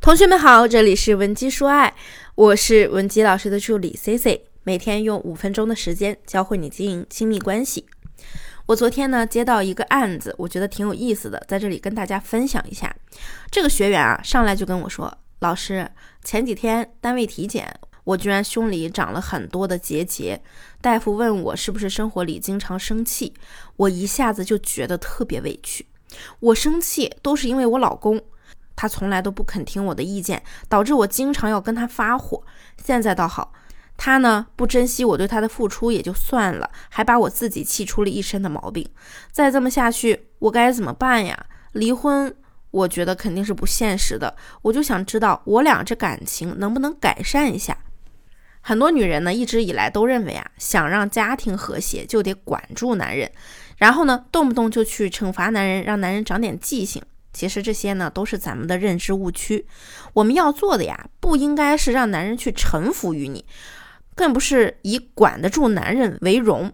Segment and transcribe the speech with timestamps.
[0.00, 1.94] 同学们好，这里是文姬说爱，
[2.34, 7.84] 我是文姬老师的助理 C C，每天用五分钟的时间教会你经营亲密关系。
[8.64, 12.96] 我昨天呢接到一个案子，我觉得挺有意思的，在这里跟大家分享一下。
[13.50, 15.86] 这个学员啊上来就跟我说，老师，
[16.24, 17.70] 前几天单位体检，
[18.04, 20.40] 我居然胸里长了很多的结节，
[20.80, 23.34] 大夫问我是不是生活里经常生气，
[23.76, 25.84] 我一下子就觉得特别委屈。
[26.40, 28.18] 我生气都是因为我老公。
[28.80, 32.42] 他从来都不肯听我的意见，导致我经常要跟他发火。
[32.82, 33.52] 现在倒好，
[33.98, 38.88] 他呢不珍惜我对他的付出也就算了，还把我自己气出了一身的毛病。
[39.30, 41.44] 再这么下去，我该怎么办呀？
[41.72, 42.34] 离婚，
[42.70, 44.34] 我觉得肯定是不现实的。
[44.62, 47.76] 我就想知道，我俩这感情能不能改善一下？
[48.62, 53.30] 很多女人呢，一直以来都认为啊，想让家庭和谐就得管住男人，
[53.76, 57.02] 然后呢，动不动就去惩罚男人，让男人长点记性。
[57.32, 59.66] 其实这些呢，都是咱们的认知误区。
[60.14, 63.44] 我们要做的呀，不应该是让男人去臣服于你，
[64.14, 66.72] 更不是以管得住男人为荣。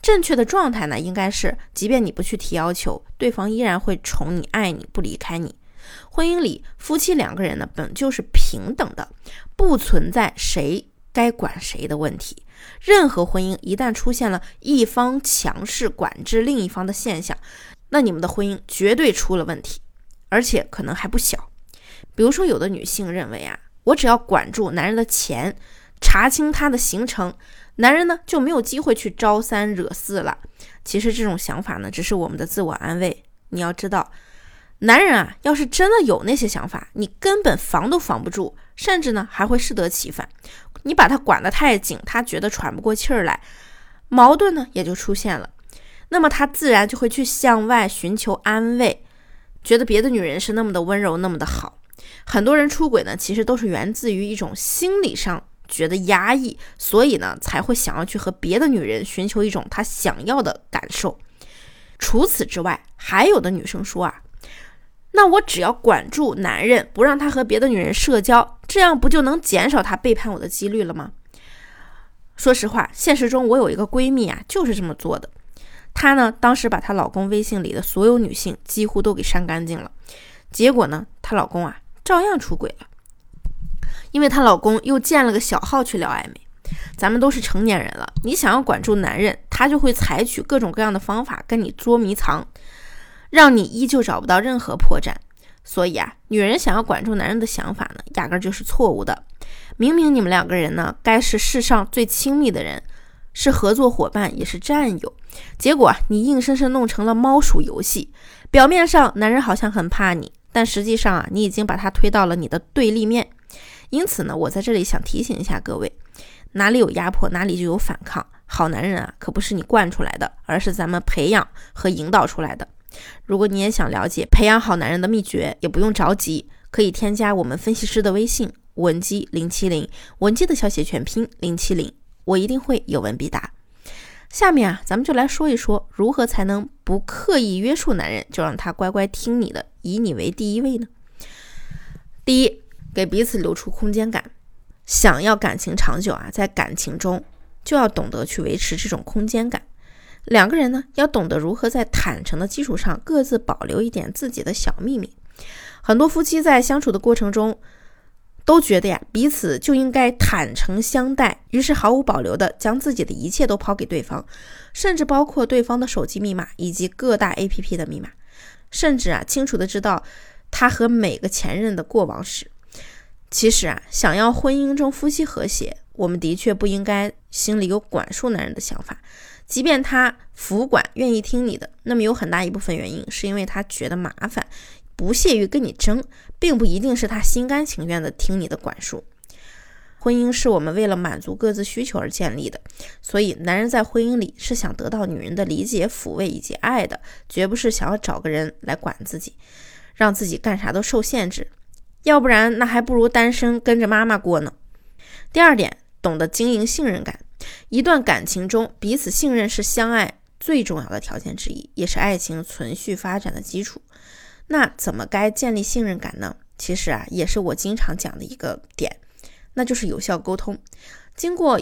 [0.00, 5.54] 正确的状态呢，应该是，即便你不去提要求，对方依然会宠你、爱你，不离开你。
[6.10, 9.10] 婚姻里，夫妻两个人呢，本就是平等的，
[9.56, 12.44] 不存在谁该管谁的问题。
[12.80, 17.36] 任何婚姻一旦出现了一方强势管制另一方的现象，
[17.90, 19.80] 那你们的婚姻绝对出了问题，
[20.30, 21.50] 而且可能还不小。
[22.14, 25.54] 比如说，有的女性认为啊，我只要管住男人的钱，
[26.00, 27.34] 查清他的行程，
[27.76, 30.38] 男人呢就没有机会去招三惹四了。
[30.84, 33.22] 其实这种想法呢，只是我们的自我安慰。
[33.50, 34.10] 你要知道，
[34.78, 40.28] 男人啊，要是真的有那些想法，你根本防都防不住，甚至呢还会适得其反。
[40.84, 43.40] 你把他管得太紧，他觉得喘不过气儿来，
[44.08, 45.50] 矛盾呢也就出现了。
[46.08, 49.04] 那么他自然就会去向外寻求安慰，
[49.62, 51.78] 觉得别的女人是那么的温柔，那么的好。
[52.24, 61.18] 很多人出轨呢，其实都是源自于一种心理上觉得压抑，所以呢才会想要去和别的女人寻求一种他想要的感受。
[61.98, 64.22] 除此之外，还有的女生说啊，
[65.12, 71.12] 那我只要管住男人，不让他和别的女人社交，这样不就能减少他背叛我的几率了吗？
[72.36, 75.28] 说实话，现实中我有一个闺蜜啊，就是这么做的。
[75.94, 79.90] 她呢，当时把她老公微信里的所有女性几乎都给删干净了，
[80.50, 82.86] 结果呢，她老公啊照样出轨了，
[84.12, 86.40] 因为她老公又建了个小号去聊暧昧。
[86.96, 92.46] 咱们都是成年人了，你想要管住男人，他就会采取各种各样的方法跟你捉迷藏，
[93.30, 95.12] 让你依旧找不到任何破绽。
[95.64, 99.24] 所以啊，女人想要管住男人的想法呢，压根就是错误的。
[99.76, 102.82] 明明你们两个人呢，该是世上最亲密的人。
[103.32, 105.12] 是合作伙伴，也是战友，
[105.58, 108.10] 结果你硬生生弄成了猫鼠游戏。
[108.50, 113.28] 表面上男人好像很怕你，但实际上啊，你已经把他推到了你的对立面。
[113.90, 115.92] 因此呢，我在这里想提醒一下各位，
[116.52, 118.24] 哪里有压迫，哪里就有反抗。
[118.46, 122.66] 好男人啊，可不是你惯出来的，而是咱们培养和引导出来的。
[123.24, 131.92] 如果你也想了解培养好男人的秘诀，也不用着急，可以添加我们分析师的微信文姬零七零，文姬的小写全拼零七零。
[132.24, 133.52] 我一定会有问必答。
[134.30, 140.86] 下面啊，咱们就来说一说如何才能不刻意约束男人，就让他乖乖听你的，以你为第一位呢？
[142.24, 142.62] 第一，
[142.94, 144.30] 给彼此留出空间感。
[144.86, 147.24] 想要感情长久啊，在感情中
[147.64, 149.62] 就要懂得去维持这种空间感。
[150.24, 155.12] 两个人呢，要懂得如何在坦诚的基础上各自保留一点自己的小秘密。
[155.82, 157.58] 很多夫妻在相处的过程中。
[158.44, 164.24] 都觉得呀，彼此就应该坦诚相待，于是毫无保留的将自己的一切都抛给对方，
[164.72, 168.10] 甚至包括对方的手机密码以及各大 APP 的密码，
[168.70, 170.02] 甚至啊，清楚的知道
[170.50, 172.50] 他和每个前任的过往史。
[173.30, 179.00] 其实啊，想要婚姻中夫妻和谐，我们的确不应该心里有管束男人的想法，
[179.46, 184.44] 即便他服管愿意听你的，那么有很大一部分原因是因为他觉得麻烦。
[185.00, 186.04] 不屑于跟你争，
[186.38, 189.02] 并不一定是他心甘情愿的听你的管束。
[189.98, 192.60] 婚姻是我们为了满足各自需求而建立的，
[193.00, 197.00] 所以男人在婚姻里是想得到女人的理解、抚慰以及爱的，
[197.30, 199.32] 绝不是想要找个人来管自己，
[199.94, 201.48] 让自己干啥都受限制。
[202.02, 204.52] 要不然，那还不如单身跟着妈妈过呢。
[205.32, 207.20] 第二点，懂得经营信任感。
[207.70, 213.80] 一段感情中，彼此信任是相爱最重要的条件之一，也是爱情存续发展的基础。
[214.52, 216.34] 那怎么该建立信任感呢？
[216.58, 218.96] 其实啊，也是我经常讲的一个点，
[219.54, 220.58] 那就是有效沟通。
[221.14, 221.60] 经过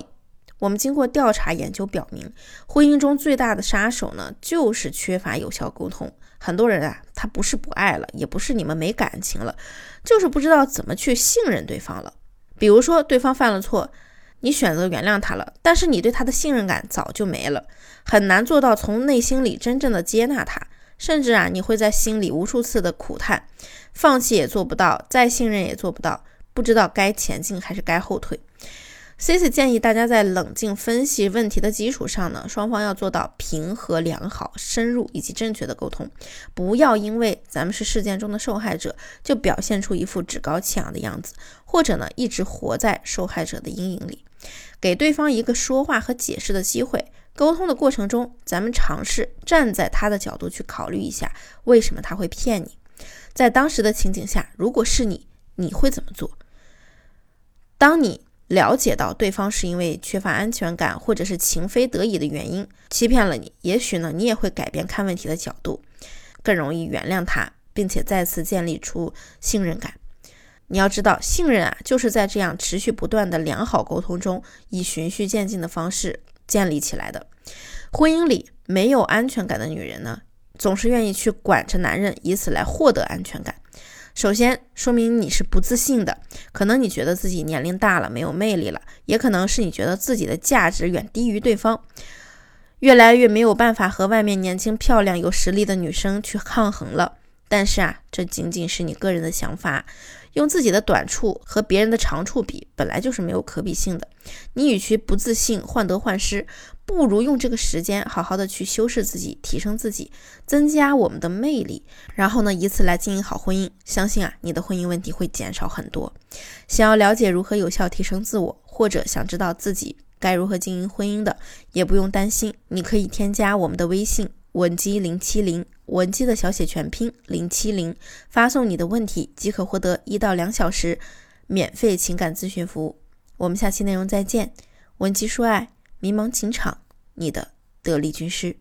[0.58, 2.32] 我们经过调查研究表明，
[2.66, 6.10] 婚姻中最大的杀手呢，就是缺乏有效沟通。
[6.38, 9.54] 很多人啊，他不是不爱了，也不是你们没感情了，
[10.02, 12.14] 就是不知道怎么去信任对方了。
[12.58, 13.92] 比如说，对方犯了错，
[14.40, 17.66] 你选择原谅他了，但是你对他的信任感早就没了，
[18.04, 20.67] 很难做到从内心里真正的接纳他，
[20.98, 23.44] 甚至啊，你会在心里无数次的苦叹，
[23.94, 28.38] 放弃也做不到，再信任也做不到，不知道该前进还是该后退。
[29.20, 36.08] Cici 建议大家在冷静分析问题的基础上呢，双方要做到平和、良好、深入以及正确的沟通，
[36.54, 38.94] 不要因为咱们是事件中的受害者，
[39.24, 41.34] 就表现出一副趾高气扬的样子，
[41.64, 44.24] 或者呢一直活在受害者的阴影里，
[44.80, 47.12] 给对方一个说话和解释的机会。
[47.34, 51.32] 沟通的过程中，咱们尝试站在他的角度去考虑一下，
[51.64, 52.78] 为什么他会骗你？
[53.32, 55.26] 在当时的情景下，如果是你，
[55.56, 56.38] 你会怎么做？
[57.76, 58.26] 当你。
[58.48, 65.82] 了解到对方是因为缺乏安全感，或者是情非得已的原因欺骗了你，也许呢，你也会改变看问题的角度，
[66.42, 69.92] 更容易原谅他，并且再次建立出信任感。
[70.68, 77.26] 你要知道，信任啊，就是在这样持续不断的良好沟通中，以循序渐进的方式建立起来的。
[77.90, 80.20] 婚姻里没有安全感的女人呢，
[80.58, 83.54] 总是愿意去管着男人，以此来获得安全感。
[84.14, 86.18] 首先说明你是不自信的，
[86.52, 91.80] 可能你觉得自己年龄大了，没有魅力了，也可能是你觉得自己的价值远低于对方，
[92.80, 97.14] 越来越没有办法和外面年轻漂亮有实力的女生去抗衡了。
[97.48, 99.84] 但是啊，这仅仅是你个人的想法。
[100.34, 104.06] 用自己的短处和别人的长处比，本来就是没有可比性的。
[104.52, 106.46] 你与其不自信、患得患失，
[106.84, 110.12] 不如用这个时间好好的去修饰自己、提升自己，
[110.46, 111.82] 增加我们的魅力，
[112.14, 113.68] 然后呢，以此来经营好婚姻。
[113.84, 116.12] 相信啊，你的婚姻问题会减少很多。
[116.68, 121.36] 想要了解如何有效提升自我，或者想知道自己该如何经营婚姻的，
[121.72, 124.28] 也不用担心，你可以添加我们的微信。
[124.52, 127.94] 文姬零七零，文姬的小写全拼零七零，
[128.30, 130.98] 发送你的问题即可获得一到两小时
[131.46, 132.98] 免费情感咨询服务。
[133.36, 134.52] 我们下期内容再见。
[134.98, 135.70] 文姬说爱，
[136.00, 136.78] 迷茫情场，
[137.14, 137.52] 你的
[137.82, 138.56] 得力军师。